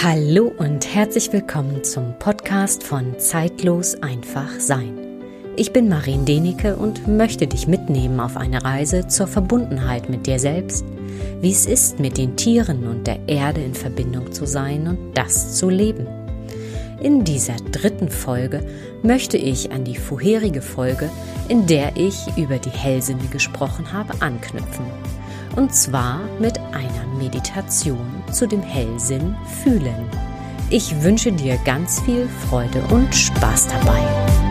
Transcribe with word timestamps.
Hallo 0.00 0.52
und 0.58 0.94
herzlich 0.94 1.32
willkommen 1.32 1.82
zum 1.82 2.16
Podcast 2.20 2.84
von 2.84 3.18
Zeitlos 3.18 3.96
einfach 4.00 4.60
sein. 4.60 4.96
Ich 5.56 5.72
bin 5.72 5.88
Marien 5.88 6.24
Denike 6.24 6.76
und 6.76 7.08
möchte 7.08 7.48
dich 7.48 7.66
mitnehmen 7.66 8.20
auf 8.20 8.36
eine 8.36 8.62
Reise 8.62 9.08
zur 9.08 9.26
Verbundenheit 9.26 10.08
mit 10.08 10.28
dir 10.28 10.38
selbst, 10.38 10.84
wie 11.40 11.50
es 11.50 11.66
ist, 11.66 11.98
mit 11.98 12.16
den 12.16 12.36
Tieren 12.36 12.86
und 12.86 13.08
der 13.08 13.28
Erde 13.28 13.60
in 13.60 13.74
Verbindung 13.74 14.30
zu 14.30 14.46
sein 14.46 14.86
und 14.86 15.14
das 15.14 15.56
zu 15.56 15.68
leben. 15.68 16.06
In 17.02 17.24
dieser 17.24 17.56
dritten 17.56 18.08
Folge 18.08 18.64
möchte 19.02 19.36
ich 19.36 19.72
an 19.72 19.82
die 19.82 19.96
vorherige 19.96 20.62
Folge, 20.62 21.10
in 21.48 21.66
der 21.66 21.96
ich 21.96 22.16
über 22.36 22.58
die 22.58 22.70
Hellsinne 22.70 23.26
gesprochen 23.32 23.92
habe, 23.92 24.14
anknüpfen. 24.20 24.86
Und 25.58 25.74
zwar 25.74 26.20
mit 26.38 26.56
einer 26.72 27.04
Meditation 27.18 28.22
zu 28.30 28.46
dem 28.46 28.62
Hellsinn 28.62 29.34
fühlen. 29.64 30.08
Ich 30.70 31.02
wünsche 31.02 31.32
dir 31.32 31.58
ganz 31.64 32.00
viel 32.02 32.28
Freude 32.48 32.80
und 32.92 33.12
Spaß 33.12 33.66
dabei. 33.66 34.47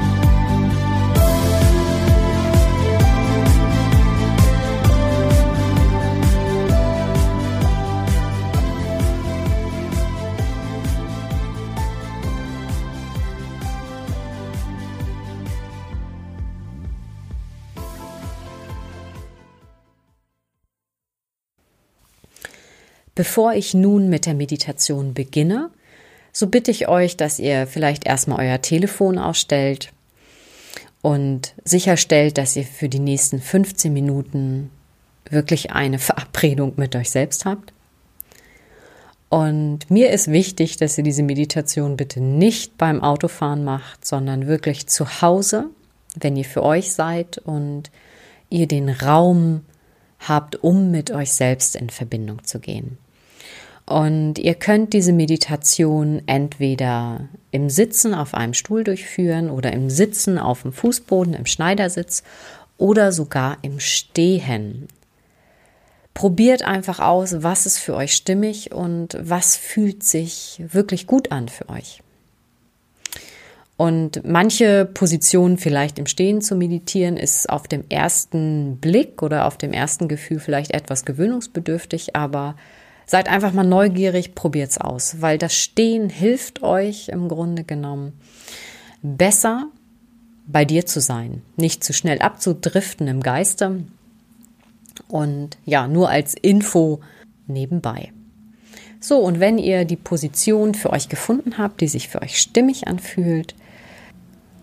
Bevor 23.18 23.54
ich 23.56 23.74
nun 23.74 24.10
mit 24.10 24.28
der 24.28 24.36
Meditation 24.36 25.16
beginne, 25.16 25.72
so 26.32 26.46
bitte 26.46 26.70
ich 26.70 26.88
euch, 26.88 27.18
dass 27.18 27.40
ihr 27.40 27.66
vielleicht 27.66 28.06
erstmal 28.06 28.48
euer 28.48 28.62
Telefon 28.62 29.18
ausstellt 29.18 29.92
und 31.02 31.56
sicherstellt, 31.64 32.38
dass 32.38 32.56
ihr 32.56 32.64
für 32.64 32.90
die 32.90 33.00
nächsten 33.00 33.42
15 33.42 33.92
Minuten 33.92 34.70
wirklich 35.32 35.72
eine 35.72 35.98
Verabredung 35.98 36.74
mit 36.76 36.96
euch 36.96 37.10
selbst 37.10 37.46
habt. 37.46 37.74
Und 39.30 39.90
mir 39.90 40.12
ist 40.12 40.32
wichtig, 40.32 40.78
dass 40.78 40.96
ihr 41.00 41.04
diese 41.04 41.24
Meditation 41.24 41.98
bitte 41.98 42.22
nicht 42.22 42.78
beim 42.78 43.02
Autofahren 43.02 43.64
macht, 43.64 44.06
sondern 44.06 44.46
wirklich 44.46 44.86
zu 44.86 45.24
Hause, 45.24 45.72
wenn 46.14 46.36
ihr 46.36 46.46
für 46.46 46.62
euch 46.62 46.94
seid 46.94 47.40
und 47.40 47.90
ihr 48.52 48.68
den 48.68 48.90
Raum 48.90 49.66
habt, 50.20 50.58
um 50.58 50.92
mit 50.92 51.10
euch 51.10 51.34
selbst 51.34 51.76
in 51.76 51.90
Verbindung 51.90 52.44
zu 52.44 52.60
gehen. 52.60 53.00
Und 53.88 54.38
ihr 54.38 54.56
könnt 54.56 54.92
diese 54.92 55.14
Meditation 55.14 56.22
entweder 56.26 57.30
im 57.52 57.70
Sitzen 57.70 58.14
auf 58.14 58.34
einem 58.34 58.54
Stuhl 58.54 58.84
durchführen 58.84 59.50
oder 59.50 59.72
im 59.72 59.90
Sitzen 59.90 60.38
auf 60.38 60.64
dem 60.64 60.74
Fußboden, 60.74 61.34
im 61.34 61.46
Schneidersitz 61.46 62.24
oder 62.78 63.14
sogar 63.14 63.58
im 63.62 63.80
Stehen. 63.80 64.90
Probiert 66.14 66.64
einfach 66.64 67.00
aus, 67.00 67.44
was 67.44 67.66
ist 67.66 67.78
für 67.78 67.96
euch 67.96 68.14
stimmig 68.14 68.74
und 68.74 69.18
was 69.22 69.56
fühlt 69.56 70.04
sich 70.04 70.62
wirklich 70.68 71.08
gut 71.08 71.32
an 71.32 71.48
für 71.48 71.70
euch. 71.70 72.02
Und 73.78 74.22
manche 74.26 74.84
Positionen 74.86 75.58
vielleicht 75.58 75.98
im 75.98 76.08
Stehen 76.08 76.42
zu 76.42 76.58
meditieren 76.58 77.16
ist 77.16 77.50
auf 77.50 77.70
dem 77.70 77.86
ersten 77.88 78.80
Blick 78.82 79.24
oder 79.24 79.46
auf 79.46 79.58
dem 79.58 79.72
ersten 79.72 80.10
Gefühl 80.10 80.40
vielleicht 80.40 80.74
etwas 80.74 81.06
gewöhnungsbedürftig, 81.06 82.18
aber 82.18 82.56
Seid 83.10 83.30
einfach 83.30 83.54
mal 83.54 83.66
neugierig, 83.66 84.36
probiert's 84.36 84.78
aus, 84.78 85.22
weil 85.22 85.38
das 85.38 85.56
Stehen 85.56 86.10
hilft 86.10 86.62
euch 86.62 87.08
im 87.08 87.30
Grunde 87.30 87.64
genommen 87.64 88.20
besser 89.02 89.68
bei 90.46 90.66
dir 90.66 90.86
zu 90.86 91.00
sein, 91.00 91.42
nicht 91.56 91.86
zu 91.86 91.94
schnell 91.94 92.20
abzudriften 92.20 93.08
im 93.08 93.24
Geiste. 93.24 93.86
Und 95.08 95.58
ja, 95.66 95.88
nur 95.88 96.10
als 96.10 96.34
Info 96.34 97.00
nebenbei. 97.48 98.12
So, 99.00 99.20
und 99.20 99.40
wenn 99.40 99.58
ihr 99.58 99.86
die 99.86 99.96
Position 99.96 100.74
für 100.74 100.90
euch 100.90 101.08
gefunden 101.08 101.58
habt, 101.58 101.80
die 101.80 101.88
sich 101.88 102.10
für 102.10 102.22
euch 102.22 102.38
stimmig 102.38 102.88
anfühlt, 102.88 103.56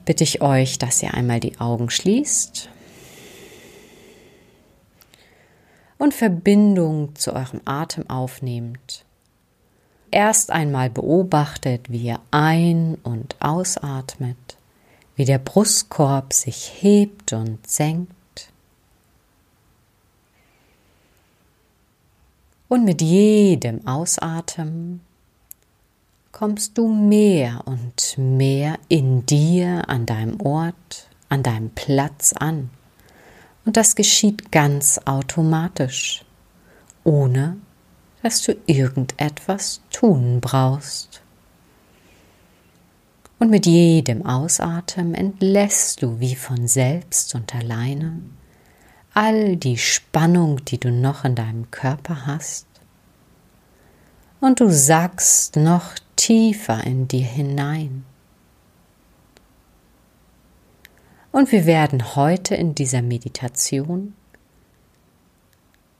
bitte 0.04 0.22
ich 0.22 0.42
euch, 0.42 0.78
dass 0.78 1.02
ihr 1.02 1.14
einmal 1.14 1.40
die 1.40 1.58
Augen 1.60 1.88
schließt 1.88 2.68
und 6.04 6.12
Verbindung 6.12 7.16
zu 7.16 7.34
eurem 7.34 7.62
Atem 7.64 8.08
aufnehmt. 8.10 9.06
Erst 10.10 10.52
einmal 10.52 10.90
beobachtet, 10.90 11.90
wie 11.90 12.02
ihr 12.02 12.20
ein- 12.30 12.98
und 13.02 13.36
ausatmet, 13.40 14.36
wie 15.16 15.24
der 15.24 15.38
Brustkorb 15.38 16.34
sich 16.34 16.70
hebt 16.80 17.32
und 17.32 17.66
senkt. 17.66 18.12
Und 22.68 22.84
mit 22.84 23.00
jedem 23.00 23.86
Ausatmen 23.86 25.00
kommst 26.32 26.76
du 26.76 26.86
mehr 26.86 27.62
und 27.64 28.18
mehr 28.18 28.78
in 28.88 29.24
dir, 29.24 29.88
an 29.88 30.04
deinem 30.04 30.38
Ort, 30.42 31.08
an 31.30 31.42
deinem 31.42 31.70
Platz 31.70 32.34
an. 32.34 32.68
Und 33.64 33.76
das 33.76 33.94
geschieht 33.94 34.52
ganz 34.52 35.00
automatisch, 35.04 36.24
ohne 37.02 37.56
dass 38.22 38.42
du 38.42 38.56
irgendetwas 38.66 39.80
tun 39.90 40.40
brauchst. 40.40 41.22
Und 43.38 43.50
mit 43.50 43.66
jedem 43.66 44.24
Ausatmen 44.24 45.14
entlässt 45.14 46.02
du 46.02 46.20
wie 46.20 46.34
von 46.34 46.66
selbst 46.66 47.34
und 47.34 47.54
alleine 47.54 48.20
all 49.12 49.56
die 49.56 49.78
Spannung, 49.78 50.64
die 50.64 50.78
du 50.78 50.90
noch 50.90 51.24
in 51.24 51.34
deinem 51.34 51.70
Körper 51.70 52.26
hast. 52.26 52.66
Und 54.40 54.60
du 54.60 54.70
sackst 54.70 55.56
noch 55.56 55.94
tiefer 56.16 56.84
in 56.84 57.08
dir 57.08 57.24
hinein. 57.24 58.04
Und 61.34 61.50
wir 61.50 61.66
werden 61.66 62.14
heute 62.14 62.54
in 62.54 62.76
dieser 62.76 63.02
Meditation 63.02 64.14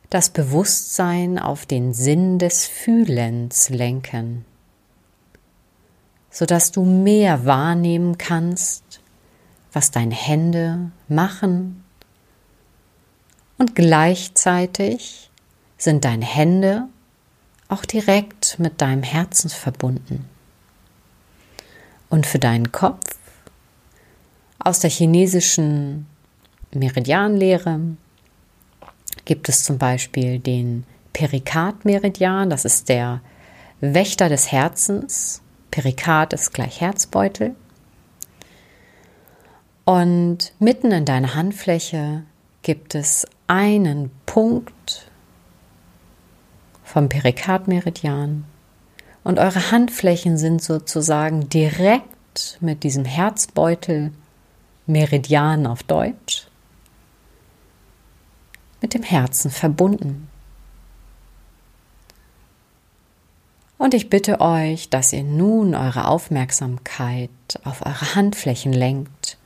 das 0.09 0.31
Bewusstsein 0.31 1.41
auf 1.41 1.67
den 1.67 1.93
Sinn 1.93 2.39
des 2.39 2.67
Fühlens 2.67 3.69
lenken, 3.69 4.45
sodass 6.31 6.71
du 6.71 6.85
mehr 6.85 7.45
wahrnehmen 7.47 8.17
kannst, 8.17 9.01
was 9.73 9.91
deine 9.91 10.15
Hände 10.15 10.93
machen 11.09 11.83
und 13.59 13.75
gleichzeitig 13.75 15.33
sind 15.77 16.05
deine 16.05 16.27
Hände 16.27 16.87
auch 17.67 17.85
direkt 17.85 18.61
mit 18.61 18.81
deinem 18.81 19.03
Herzen 19.03 19.51
verbunden. 19.51 20.27
Und 22.09 22.25
für 22.25 22.39
deinen 22.39 22.71
Kopf 22.71 23.14
aus 24.65 24.81
der 24.81 24.91
chinesischen 24.91 26.07
Meridianlehre 26.73 27.81
gibt 29.25 29.49
es 29.49 29.63
zum 29.63 29.79
Beispiel 29.79 30.39
den 30.39 30.85
Perikard-Meridian, 31.13 32.51
das 32.51 32.65
ist 32.65 32.89
der 32.89 33.21
Wächter 33.81 34.29
des 34.29 34.51
Herzens. 34.51 35.43
Perikard 35.71 36.33
ist 36.33 36.53
gleich 36.53 36.81
Herzbeutel. 36.81 37.55
Und 39.85 40.53
mitten 40.59 40.93
in 40.93 41.05
deiner 41.05 41.35
Handfläche 41.35 42.23
gibt 42.63 42.95
es 42.95 43.27
einen 43.47 44.11
Punkt 44.25 45.11
vom 46.83 47.09
Perikardmeridian 47.09 48.45
und 49.25 49.39
eure 49.39 49.71
Handflächen 49.71 50.39
sind 50.39 50.63
sozusagen 50.63 51.49
direkt 51.49 52.59
mit 52.61 52.83
diesem 52.83 53.05
Herzbeutel 53.05 54.13
Meridian 54.87 55.67
auf 55.67 55.83
Deutsch, 55.83 56.47
mit 58.81 58.95
dem 58.95 59.03
Herzen 59.03 59.51
verbunden. 59.51 60.29
Und 63.79 63.95
ich 63.95 64.09
bitte 64.09 64.41
euch, 64.41 64.89
dass 64.89 65.13
ihr 65.13 65.25
nun 65.25 65.75
eure 65.75 66.09
Aufmerksamkeit 66.09 67.31
auf 67.65 67.85
eure 67.85 68.15
Handflächen 68.15 68.73
lenkt 68.73 69.39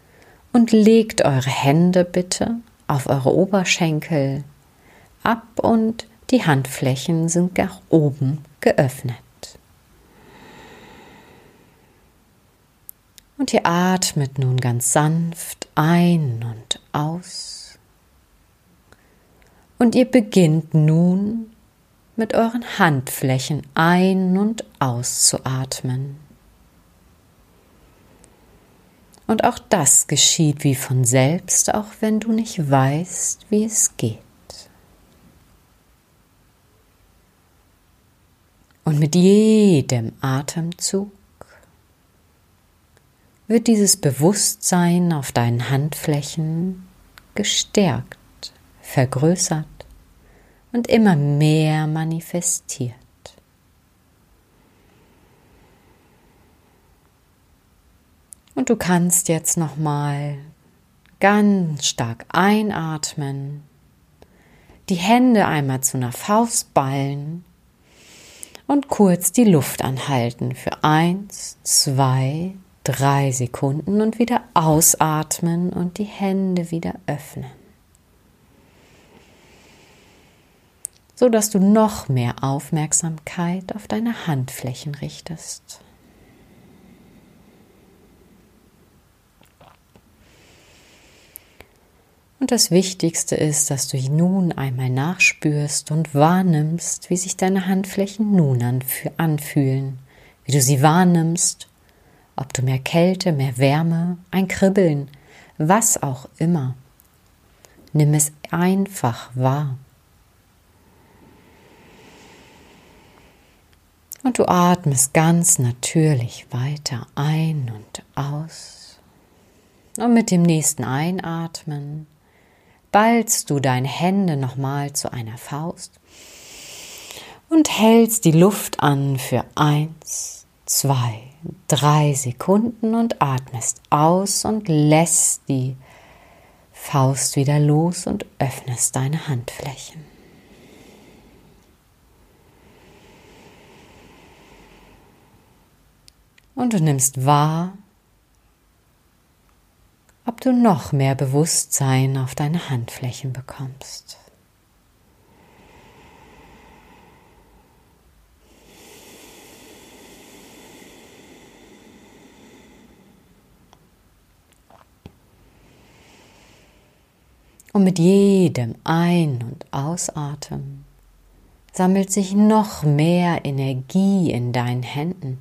und 0.52 0.72
legt 0.72 1.24
eure 1.24 1.50
Hände 1.50 2.04
bitte 2.04 2.56
auf 2.86 3.08
eure 3.08 3.34
Oberschenkel 3.34 4.44
ab 5.22 5.60
und 5.60 6.06
die 6.30 6.44
Handflächen 6.44 7.28
sind 7.28 7.58
nach 7.58 7.80
oben 7.88 8.44
geöffnet. 8.60 9.16
Und 13.38 13.54
ihr 13.54 13.64
atmet 13.64 14.38
nun 14.38 14.56
ganz 14.56 14.92
sanft 14.92 15.68
ein 15.76 16.44
und 16.44 16.80
aus. 16.92 17.78
Und 19.78 19.94
ihr 19.94 20.10
beginnt 20.10 20.74
nun 20.74 21.52
mit 22.16 22.34
euren 22.34 22.64
Handflächen 22.80 23.62
ein- 23.74 24.36
und 24.36 24.64
auszuatmen. 24.80 26.16
Und 29.28 29.44
auch 29.44 29.60
das 29.60 30.08
geschieht 30.08 30.64
wie 30.64 30.74
von 30.74 31.04
selbst, 31.04 31.72
auch 31.72 31.86
wenn 32.00 32.18
du 32.18 32.32
nicht 32.32 32.70
weißt, 32.70 33.46
wie 33.50 33.64
es 33.64 33.96
geht. 33.96 34.18
Und 38.84 38.98
mit 38.98 39.14
jedem 39.14 40.14
Atemzug 40.22 41.12
wird 43.48 43.66
dieses 43.66 43.96
Bewusstsein 43.96 45.12
auf 45.12 45.32
deinen 45.32 45.70
Handflächen 45.70 46.86
gestärkt, 47.34 48.52
vergrößert 48.82 49.64
und 50.72 50.86
immer 50.86 51.16
mehr 51.16 51.86
manifestiert. 51.86 52.94
Und 58.54 58.68
du 58.68 58.76
kannst 58.76 59.28
jetzt 59.28 59.56
noch 59.56 59.76
mal 59.76 60.36
ganz 61.20 61.86
stark 61.86 62.26
einatmen, 62.28 63.62
die 64.88 64.96
Hände 64.96 65.46
einmal 65.46 65.80
zu 65.80 65.96
einer 65.96 66.12
Faust 66.12 66.74
ballen 66.74 67.44
und 68.66 68.88
kurz 68.88 69.32
die 69.32 69.44
Luft 69.44 69.82
anhalten 69.82 70.54
für 70.54 70.84
eins, 70.84 71.56
zwei, 71.62 72.54
drei 72.88 73.32
Sekunden 73.32 74.00
und 74.00 74.18
wieder 74.18 74.42
ausatmen 74.54 75.70
und 75.70 75.98
die 75.98 76.04
Hände 76.04 76.70
wieder 76.70 76.94
öffnen. 77.06 77.50
So 81.14 81.28
dass 81.28 81.50
du 81.50 81.58
noch 81.58 82.08
mehr 82.08 82.42
Aufmerksamkeit 82.42 83.74
auf 83.74 83.88
deine 83.88 84.26
Handflächen 84.26 84.94
richtest. 84.94 85.80
Und 92.40 92.52
das 92.52 92.70
Wichtigste 92.70 93.34
ist, 93.34 93.70
dass 93.70 93.88
du 93.88 93.98
nun 93.98 94.52
einmal 94.52 94.88
nachspürst 94.88 95.90
und 95.90 96.14
wahrnimmst, 96.14 97.10
wie 97.10 97.16
sich 97.16 97.36
deine 97.36 97.66
Handflächen 97.66 98.34
nun 98.34 98.80
anfühlen, 99.18 99.98
wie 100.44 100.52
du 100.52 100.62
sie 100.62 100.80
wahrnimmst, 100.80 101.67
ob 102.38 102.52
du 102.54 102.62
mehr 102.62 102.78
Kälte, 102.78 103.32
mehr 103.32 103.58
Wärme, 103.58 104.18
ein 104.30 104.48
Kribbeln, 104.48 105.10
was 105.58 106.02
auch 106.02 106.28
immer. 106.38 106.74
Nimm 107.92 108.14
es 108.14 108.32
einfach 108.50 109.30
wahr. 109.34 109.76
Und 114.22 114.38
du 114.38 114.46
atmest 114.46 115.14
ganz 115.14 115.58
natürlich 115.58 116.46
weiter 116.50 117.06
ein 117.14 117.72
und 117.74 118.02
aus. 118.14 118.98
Und 119.96 120.12
mit 120.14 120.30
dem 120.30 120.42
nächsten 120.42 120.84
Einatmen 120.84 122.06
ballst 122.92 123.50
du 123.50 123.58
deine 123.60 123.88
Hände 123.88 124.36
nochmal 124.36 124.92
zu 124.92 125.12
einer 125.12 125.38
Faust 125.38 125.98
und 127.48 127.70
hältst 127.70 128.24
die 128.24 128.32
Luft 128.32 128.80
an 128.80 129.18
für 129.18 129.44
eins, 129.54 130.37
zwei, 130.68 131.22
drei 131.66 132.12
Sekunden 132.12 132.94
und 132.94 133.20
atmest 133.22 133.80
aus 133.90 134.44
und 134.44 134.68
lässt 134.68 135.48
die 135.48 135.76
Faust 136.72 137.36
wieder 137.36 137.58
los 137.58 138.06
und 138.06 138.26
öffnest 138.38 138.94
deine 138.94 139.28
Handflächen. 139.28 140.04
Und 146.54 146.72
du 146.72 146.80
nimmst 146.80 147.24
wahr, 147.24 147.72
ob 150.26 150.40
du 150.40 150.52
noch 150.52 150.92
mehr 150.92 151.14
Bewusstsein 151.14 152.18
auf 152.18 152.34
deine 152.34 152.68
Handflächen 152.68 153.32
bekommst. 153.32 154.18
Und 167.78 167.84
mit 167.84 168.00
jedem 168.00 168.74
Ein- 168.82 169.40
und 169.40 169.64
Ausatmen 169.70 170.84
sammelt 171.72 172.10
sich 172.10 172.34
noch 172.34 172.82
mehr 172.82 173.44
Energie 173.44 174.32
in 174.32 174.52
deinen 174.52 174.82
Händen. 174.82 175.38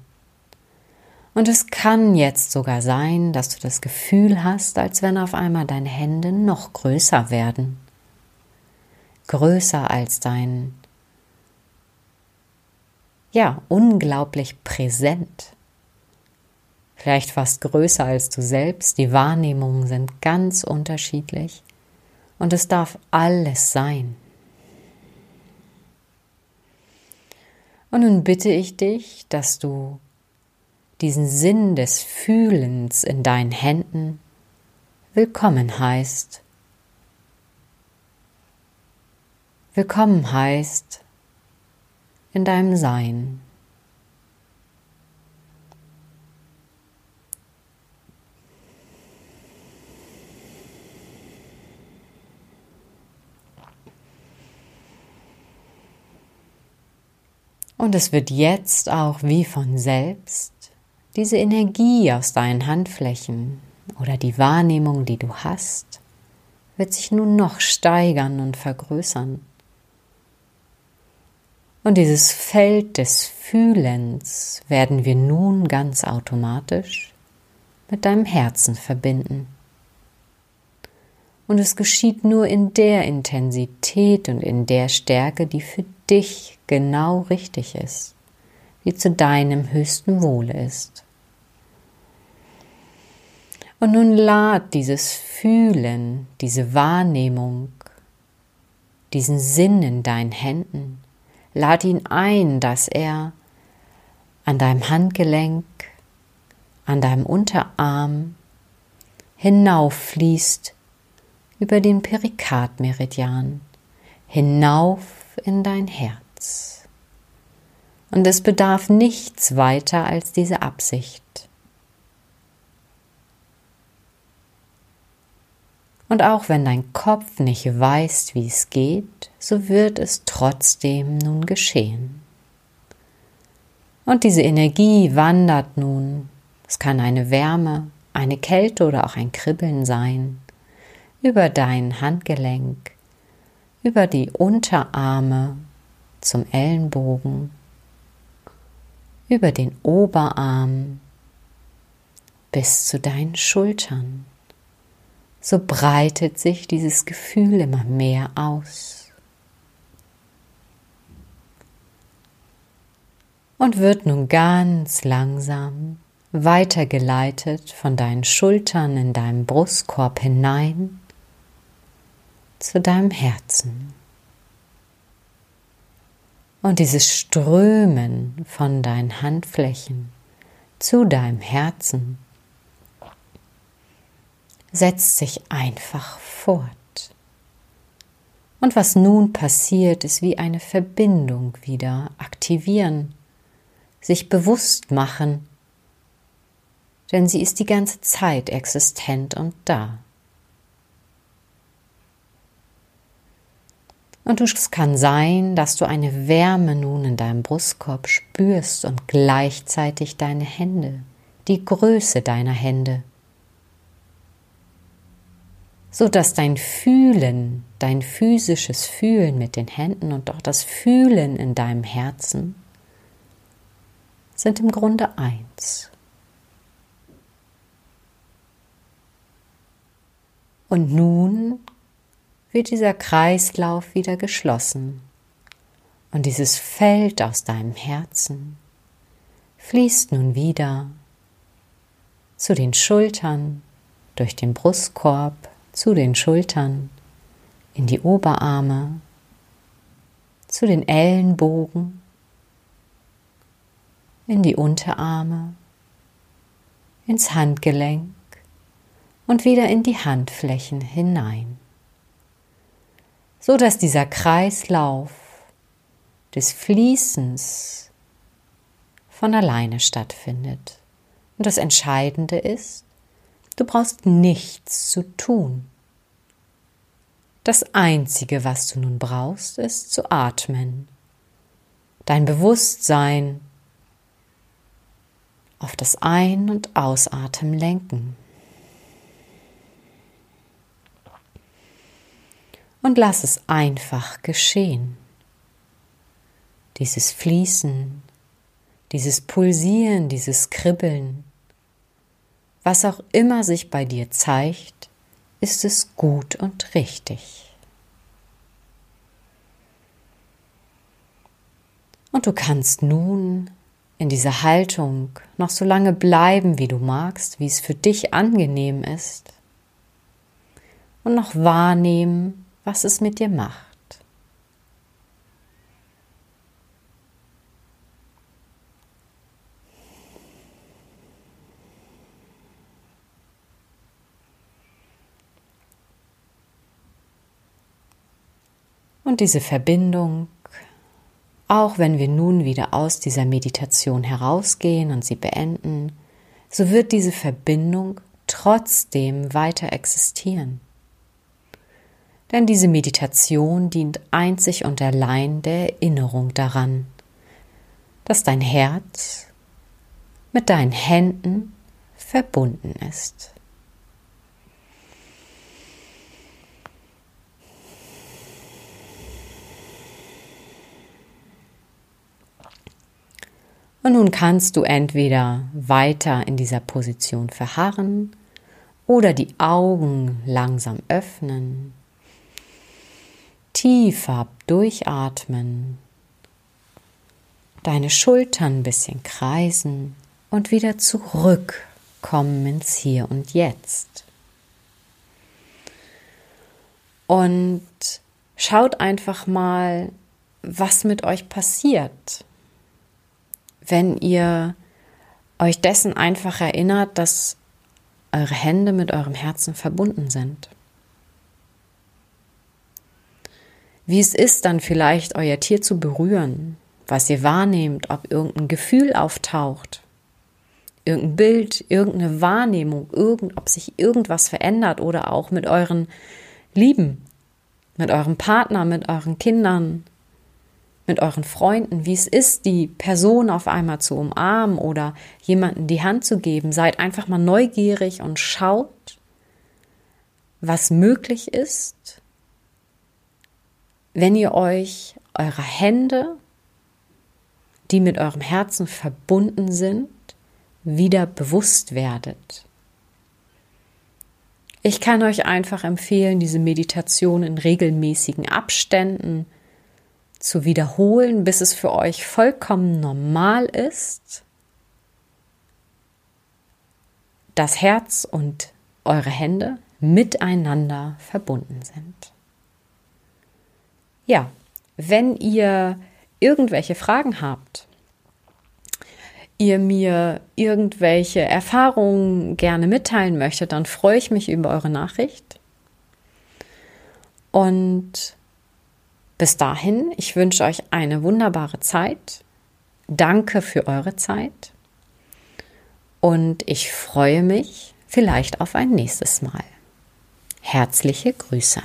Und 1.34 1.48
es 1.48 1.66
kann 1.66 2.14
jetzt 2.14 2.52
sogar 2.52 2.84
sein, 2.84 3.34
dass 3.34 3.50
du 3.50 3.60
das 3.60 3.82
Gefühl 3.82 4.44
hast, 4.44 4.78
als 4.78 5.02
wenn 5.02 5.18
auf 5.18 5.34
einmal 5.34 5.66
deine 5.66 5.90
Hände 5.90 6.32
noch 6.32 6.74
größer 6.74 7.32
werden. 7.32 7.80
Größer 9.26 9.90
als 9.90 10.20
dein, 10.20 10.76
ja, 13.32 13.64
unglaublich 13.68 14.64
präsent. 14.64 15.56
Vielleicht 16.98 17.32
fast 17.32 17.62
größer 17.62 18.06
als 18.06 18.30
du 18.30 18.44
selbst. 18.44 19.00
Die 19.00 19.12
Wahrnehmungen 19.12 19.88
sind 19.88 20.22
ganz 20.22 20.64
unterschiedlich. 20.64 21.64
Und 22.40 22.54
es 22.54 22.68
darf 22.68 23.00
alles 23.12 23.72
sein. 23.72 24.16
Und 27.90 28.02
nun 28.02 28.24
bitte 28.24 28.50
ich 28.50 28.78
dich, 28.78 29.26
dass 29.30 29.60
du 29.60 30.00
diesen 31.02 31.28
Sinn 31.28 31.76
des 31.76 32.04
Fühlens 32.04 33.04
in 33.04 33.24
deinen 33.24 33.52
Händen 33.52 34.20
willkommen 35.14 35.80
heißt. 35.80 36.42
Willkommen 39.74 40.32
heißt 40.32 41.02
in 42.34 42.46
deinem 42.46 42.76
Sein. 42.76 43.42
Und 57.78 57.94
es 57.94 58.12
wird 58.12 58.32
jetzt 58.32 58.90
auch 58.90 59.22
wie 59.22 59.46
von 59.46 59.78
selbst 59.78 60.54
diese 61.16 61.38
Energie 61.38 62.12
aus 62.12 62.34
deinen 62.34 62.66
Handflächen 62.66 63.60
oder 64.00 64.18
die 64.18 64.38
Wahrnehmung, 64.38 65.06
die 65.06 65.18
du 65.18 65.34
hast, 65.34 66.02
wird 66.76 66.94
sich 66.94 67.12
nun 67.12 67.36
noch 67.36 67.60
steigern 67.60 68.40
und 68.40 68.58
vergrößern. 68.58 69.42
Und 71.84 71.98
dieses 71.98 72.32
Feld 72.32 72.98
des 72.98 73.26
Fühlens 73.26 74.62
werden 74.68 75.06
wir 75.06 75.16
nun 75.16 75.68
ganz 75.68 76.04
automatisch 76.04 77.14
mit 77.90 78.06
deinem 78.06 78.26
Herzen 78.26 78.76
verbinden. 78.76 79.48
Und 81.48 81.60
es 81.60 81.78
geschieht 81.78 82.26
nur 82.26 82.46
in 82.46 82.74
der 82.74 83.06
Intensität 83.06 84.28
und 84.28 84.42
in 84.42 84.66
der 84.66 84.90
Stärke, 84.90 85.48
die 85.48 85.62
für 85.62 85.86
dich 86.10 86.60
genau 86.68 87.22
richtig 87.30 87.76
ist, 87.76 88.16
die 88.84 88.94
zu 88.94 89.12
deinem 89.12 89.72
höchsten 89.72 90.22
Wohle 90.22 90.54
ist. 90.66 91.06
Und 93.80 93.94
nun 93.94 94.14
lad 94.14 94.74
dieses 94.74 95.14
Fühlen, 95.14 96.28
diese 96.42 96.74
Wahrnehmung, 96.74 97.72
diesen 99.14 99.40
Sinn 99.40 99.84
in 99.84 100.04
deinen 100.04 100.32
Händen, 100.32 101.00
lad 101.54 101.84
ihn 101.84 102.06
ein, 102.08 102.60
dass 102.60 102.88
er 102.88 103.32
an 104.46 104.58
deinem 104.58 104.90
Handgelenk, 104.90 105.66
an 106.86 107.02
deinem 107.02 107.26
Unterarm 107.26 108.36
hinauffließt 109.36 110.74
über 111.60 111.82
den 111.82 112.02
Perikardmeridian, 112.02 113.62
hinauf 114.28 115.38
in 115.44 115.64
dein 115.64 115.88
Herz. 115.88 116.88
Und 118.12 118.26
es 118.26 118.42
bedarf 118.42 118.90
nichts 118.90 119.56
weiter 119.56 120.06
als 120.06 120.32
diese 120.32 120.62
Absicht. 120.62 121.24
Und 126.10 126.24
auch 126.24 126.48
wenn 126.48 126.64
dein 126.64 126.94
Kopf 126.94 127.40
nicht 127.40 127.66
weiß, 127.80 128.34
wie 128.34 128.48
es 128.48 128.70
geht, 128.70 129.30
so 129.40 129.68
wird 129.68 130.00
es 130.00 130.24
trotzdem 130.26 131.18
nun 131.18 131.46
geschehen. 131.46 132.22
Und 134.06 134.24
diese 134.24 134.42
Energie 134.42 135.16
wandert 135.16 135.76
nun, 135.76 136.30
es 136.66 136.80
kann 136.80 137.02
eine 137.02 137.30
Wärme, 137.30 137.88
eine 138.14 138.38
Kälte 138.38 138.88
oder 138.88 139.06
auch 139.06 139.18
ein 139.18 139.34
Kribbeln 139.34 139.86
sein, 139.86 140.40
über 141.28 141.50
dein 141.50 142.00
Handgelenk, 142.00 142.92
über 143.84 144.08
die 144.08 144.32
Unterarme 144.32 145.58
zum 146.22 146.46
Ellenbogen, 146.52 147.52
über 149.28 149.52
den 149.52 149.76
Oberarm 149.84 151.02
bis 152.54 152.86
zu 152.86 153.00
deinen 153.00 153.36
Schultern. 153.36 154.26
So 155.42 155.60
breitet 155.60 156.40
sich 156.40 156.66
dieses 156.66 157.04
Gefühl 157.04 157.60
immer 157.60 157.84
mehr 157.84 158.32
aus. 158.36 159.12
Und 163.58 163.78
wird 163.78 164.06
nun 164.06 164.30
ganz 164.30 165.04
langsam 165.04 165.98
weitergeleitet 166.32 167.72
von 167.72 167.98
deinen 167.98 168.24
Schultern 168.24 168.96
in 168.96 169.12
deinem 169.12 169.46
Brustkorb 169.46 170.20
hinein 170.20 171.00
zu 172.60 172.82
deinem 172.82 173.12
Herzen. 173.12 173.94
Und 176.62 176.80
dieses 176.80 177.14
Strömen 177.14 178.46
von 178.48 178.82
deinen 178.82 179.22
Handflächen 179.22 180.10
zu 180.80 181.06
deinem 181.06 181.40
Herzen 181.40 182.18
setzt 184.72 185.18
sich 185.18 185.42
einfach 185.50 186.20
fort. 186.20 186.72
Und 188.60 188.76
was 188.76 188.96
nun 188.96 189.34
passiert, 189.34 190.04
ist 190.04 190.22
wie 190.22 190.38
eine 190.38 190.60
Verbindung 190.60 191.58
wieder 191.62 192.12
aktivieren, 192.18 193.14
sich 194.02 194.30
bewusst 194.30 194.92
machen, 194.92 195.48
denn 197.12 197.28
sie 197.28 197.42
ist 197.42 197.60
die 197.60 197.66
ganze 197.66 198.02
Zeit 198.02 198.50
existent 198.50 199.36
und 199.36 199.54
da. 199.66 200.00
Und 204.28 204.42
es 204.42 204.72
kann 204.72 204.98
sein, 204.98 205.56
dass 205.56 205.78
du 205.78 205.86
eine 205.86 206.28
Wärme 206.28 206.76
nun 206.76 207.06
in 207.06 207.16
deinem 207.16 207.44
Brustkorb 207.44 208.10
spürst 208.10 208.84
und 208.84 209.08
gleichzeitig 209.08 210.18
deine 210.18 210.44
Hände, 210.44 211.00
die 211.48 211.64
Größe 211.64 212.22
deiner 212.24 212.52
Hände, 212.52 213.04
so 215.92 216.10
dass 216.10 216.34
dein 216.34 216.58
Fühlen, 216.58 217.64
dein 217.80 218.02
physisches 218.02 218.86
Fühlen 218.86 219.38
mit 219.38 219.56
den 219.56 219.68
Händen 219.68 220.12
und 220.12 220.30
auch 220.30 220.42
das 220.42 220.62
Fühlen 220.62 221.38
in 221.38 221.56
deinem 221.56 221.86
Herzen 221.86 222.56
sind 224.36 224.60
im 224.60 224.74
Grunde 224.74 225.18
eins. 225.18 225.90
Und 230.68 230.92
nun 230.92 231.62
wird 232.58 232.72
dieser 232.72 232.96
Kreislauf 232.96 233.94
wieder 233.94 234.18
geschlossen. 234.18 235.02
Und 236.12 236.26
dieses 236.26 236.58
Feld 236.58 237.22
aus 237.22 237.44
deinem 237.44 237.76
Herzen 237.76 238.58
fließt 239.60 240.12
nun 240.12 240.34
wieder 240.34 240.90
zu 242.36 242.56
den 242.56 242.74
Schultern, 242.74 243.62
durch 244.16 244.36
den 244.36 244.56
Brustkorb, 244.56 245.36
zu 245.72 245.94
den 245.94 246.16
Schultern, 246.16 246.90
in 247.76 247.86
die 247.86 248.00
Oberarme, 248.00 249.02
zu 250.48 250.66
den 250.66 250.88
Ellenbogen, 250.88 252.02
in 254.26 254.42
die 254.42 254.56
Unterarme, 254.56 255.54
ins 257.06 257.36
Handgelenk 257.36 258.10
und 259.28 259.46
wieder 259.46 259.70
in 259.70 259.84
die 259.84 259.98
Handflächen 259.98 260.82
hinein 260.82 261.60
so 263.48 263.56
dass 263.56 263.78
dieser 263.78 264.06
Kreislauf 264.06 265.10
des 266.36 266.52
Fließens 266.52 267.92
von 269.10 269.34
alleine 269.34 269.80
stattfindet. 269.80 270.80
Und 271.38 271.46
das 271.46 271.58
Entscheidende 271.58 272.40
ist, 272.40 272.84
du 273.56 273.64
brauchst 273.64 274.06
nichts 274.06 274.90
zu 274.90 275.04
tun. 275.16 275.66
Das 277.46 277.74
Einzige, 277.74 278.44
was 278.44 278.68
du 278.68 278.82
nun 278.82 279.00
brauchst, 279.00 279.60
ist 279.60 279.94
zu 279.94 280.12
atmen, 280.12 280.90
dein 282.04 282.26
Bewusstsein 282.26 283.40
auf 285.60 285.78
das 285.78 285.96
Ein- 286.02 286.50
und 286.50 286.76
Ausatmen 286.76 287.54
lenken. 287.54 288.18
Und 292.82 292.98
lass 292.98 293.24
es 293.24 293.42
einfach 293.48 294.22
geschehen. 294.22 294.98
Dieses 296.78 297.12
Fließen, 297.12 298.02
dieses 298.92 299.22
Pulsieren, 299.22 300.10
dieses 300.10 300.50
Kribbeln, 300.50 301.24
was 302.64 302.86
auch 302.86 303.02
immer 303.12 303.44
sich 303.44 303.70
bei 303.70 303.86
dir 303.86 304.12
zeigt, 304.12 304.90
ist 305.40 305.66
es 305.66 305.96
gut 305.96 306.36
und 306.36 306.74
richtig. 306.76 307.48
Und 312.12 312.26
du 312.26 312.34
kannst 312.34 312.82
nun 312.82 313.50
in 314.00 314.10
dieser 314.10 314.44
Haltung 314.44 315.12
noch 315.38 315.50
so 315.50 315.66
lange 315.66 315.94
bleiben, 315.94 316.60
wie 316.60 316.68
du 316.68 316.78
magst, 316.78 317.40
wie 317.40 317.46
es 317.46 317.60
für 317.60 317.76
dich 317.76 318.14
angenehm 318.14 318.84
ist, 318.84 319.34
und 321.04 321.16
noch 321.16 321.36
wahrnehmen, 321.36 322.47
was 322.68 322.84
es 322.84 323.00
mit 323.00 323.20
dir 323.20 323.30
macht. 323.30 323.78
Und 339.06 339.22
diese 339.22 339.40
Verbindung, 339.40 340.28
auch 341.48 341.78
wenn 341.78 341.98
wir 341.98 342.10
nun 342.10 342.44
wieder 342.44 342.74
aus 342.74 343.00
dieser 343.00 343.24
Meditation 343.24 344.04
herausgehen 344.04 344.92
und 344.92 345.06
sie 345.06 345.16
beenden, 345.16 345.94
so 346.50 346.70
wird 346.70 346.92
diese 346.92 347.14
Verbindung 347.14 348.02
trotzdem 348.28 349.34
weiter 349.34 349.72
existieren. 349.72 350.60
Denn 352.32 352.46
diese 352.46 352.68
Meditation 352.68 353.70
dient 353.70 354.02
einzig 354.12 354.66
und 354.66 354.82
allein 354.82 355.42
der 355.42 355.74
Erinnerung 355.74 356.34
daran, 356.34 356.88
dass 358.04 358.24
dein 358.24 358.42
Herz 358.42 359.28
mit 360.34 360.50
deinen 360.50 360.74
Händen 360.74 361.54
verbunden 361.96 362.74
ist. 362.88 363.34
Und 373.84 373.94
nun 373.94 374.12
kannst 374.12 374.58
du 374.58 374.64
entweder 374.64 375.48
weiter 375.54 376.28
in 376.28 376.36
dieser 376.36 376.60
Position 376.60 377.30
verharren 377.30 378.14
oder 378.86 379.14
die 379.14 379.34
Augen 379.38 380.22
langsam 380.26 380.80
öffnen 380.90 381.77
tiefer 383.58 384.28
durchatmen, 384.46 385.80
deine 387.64 387.90
Schultern 387.90 388.60
ein 388.60 388.64
bisschen 388.64 389.02
kreisen 389.02 389.96
und 390.30 390.52
wieder 390.52 390.78
zurückkommen 390.78 392.46
ins 392.46 392.76
Hier 392.76 393.10
und 393.10 393.34
Jetzt. 393.34 394.04
Und 397.08 397.66
schaut 398.36 398.80
einfach 398.80 399.26
mal, 399.26 399.92
was 400.44 400.84
mit 400.84 401.04
euch 401.04 401.28
passiert, 401.28 402.26
wenn 403.62 403.98
ihr 403.98 404.56
euch 405.40 405.62
dessen 405.62 405.98
einfach 405.98 406.42
erinnert, 406.42 407.00
dass 407.00 407.38
eure 408.12 408.36
Hände 408.36 408.72
mit 408.72 408.94
eurem 408.94 409.16
Herzen 409.16 409.56
verbunden 409.56 410.12
sind. 410.12 410.48
Wie 413.88 414.02
es 414.02 414.14
ist, 414.14 414.46
dann 414.46 414.60
vielleicht 414.60 415.16
euer 415.16 415.40
Tier 415.40 415.62
zu 415.62 415.80
berühren, 415.80 416.58
was 416.88 417.10
ihr 417.10 417.24
wahrnehmt, 417.24 417.90
ob 417.90 418.12
irgendein 418.12 418.50
Gefühl 418.50 418.94
auftaucht, 418.94 419.82
irgendein 420.84 421.16
Bild, 421.16 421.66
irgendeine 421.70 422.22
Wahrnehmung, 422.22 422.90
irgend, 422.92 423.38
ob 423.38 423.48
sich 423.48 423.74
irgendwas 423.78 424.28
verändert 424.28 424.82
oder 424.82 425.12
auch 425.12 425.32
mit 425.32 425.48
euren 425.48 425.88
Lieben, 426.54 427.02
mit 427.78 427.90
eurem 427.90 428.18
Partner, 428.18 428.66
mit 428.66 428.90
euren 428.90 429.20
Kindern, 429.20 429.86
mit 430.86 431.02
euren 431.02 431.24
Freunden, 431.24 431.86
wie 431.86 431.94
es 431.94 432.08
ist, 432.08 432.46
die 432.46 432.68
Person 432.68 433.30
auf 433.30 433.48
einmal 433.48 433.80
zu 433.80 433.96
umarmen 433.96 434.58
oder 434.58 434.96
jemanden 435.22 435.68
die 435.68 435.82
Hand 435.82 436.04
zu 436.04 436.20
geben. 436.20 436.52
Seid 436.52 436.80
einfach 436.80 437.08
mal 437.08 437.18
neugierig 437.18 438.02
und 438.02 438.20
schaut, 438.20 438.98
was 440.42 440.72
möglich 440.72 441.34
ist 441.34 442.02
wenn 443.98 444.16
ihr 444.16 444.36
euch 444.36 444.94
eurer 445.18 445.42
Hände, 445.42 446.18
die 447.72 447.80
mit 447.80 447.98
eurem 447.98 448.22
Herzen 448.22 448.68
verbunden 448.68 449.52
sind, 449.52 449.90
wieder 450.64 451.08
bewusst 451.08 451.74
werdet. 451.74 452.46
Ich 454.62 454.82
kann 454.82 455.02
euch 455.02 455.26
einfach 455.26 455.64
empfehlen, 455.64 456.20
diese 456.20 456.38
Meditation 456.38 457.24
in 457.24 457.40
regelmäßigen 457.40 458.30
Abständen 458.30 459.26
zu 460.20 460.46
wiederholen, 460.46 461.24
bis 461.24 461.42
es 461.42 461.56
für 461.56 461.74
euch 461.74 462.06
vollkommen 462.06 462.80
normal 462.80 463.46
ist, 463.46 464.24
dass 467.34 467.64
Herz 467.64 468.08
und 468.10 468.54
eure 468.86 469.10
Hände 469.10 469.58
miteinander 469.80 470.98
verbunden 471.00 471.62
sind. 471.64 472.12
Ja, 474.08 474.32
wenn 474.78 475.16
ihr 475.18 475.78
irgendwelche 476.20 476.76
Fragen 476.76 477.22
habt, 477.22 477.68
ihr 479.38 479.60
mir 479.60 480.22
irgendwelche 480.36 481.20
Erfahrungen 481.20 482.38
gerne 482.38 482.68
mitteilen 482.68 483.18
möchtet, 483.18 483.52
dann 483.52 483.66
freue 483.66 483.98
ich 483.98 484.10
mich 484.10 484.30
über 484.30 484.50
eure 484.50 484.70
Nachricht. 484.70 485.40
Und 487.32 488.16
bis 489.18 489.38
dahin, 489.38 489.94
ich 489.98 490.16
wünsche 490.16 490.44
euch 490.44 490.64
eine 490.72 491.04
wunderbare 491.04 491.60
Zeit. 491.60 492.24
Danke 492.88 493.42
für 493.42 493.68
eure 493.68 493.96
Zeit. 493.96 494.54
Und 496.00 496.44
ich 496.48 496.72
freue 496.72 497.22
mich 497.22 497.74
vielleicht 497.88 498.42
auf 498.42 498.56
ein 498.56 498.72
nächstes 498.72 499.22
Mal. 499.22 499.44
Herzliche 500.42 501.14
Grüße. 501.14 501.62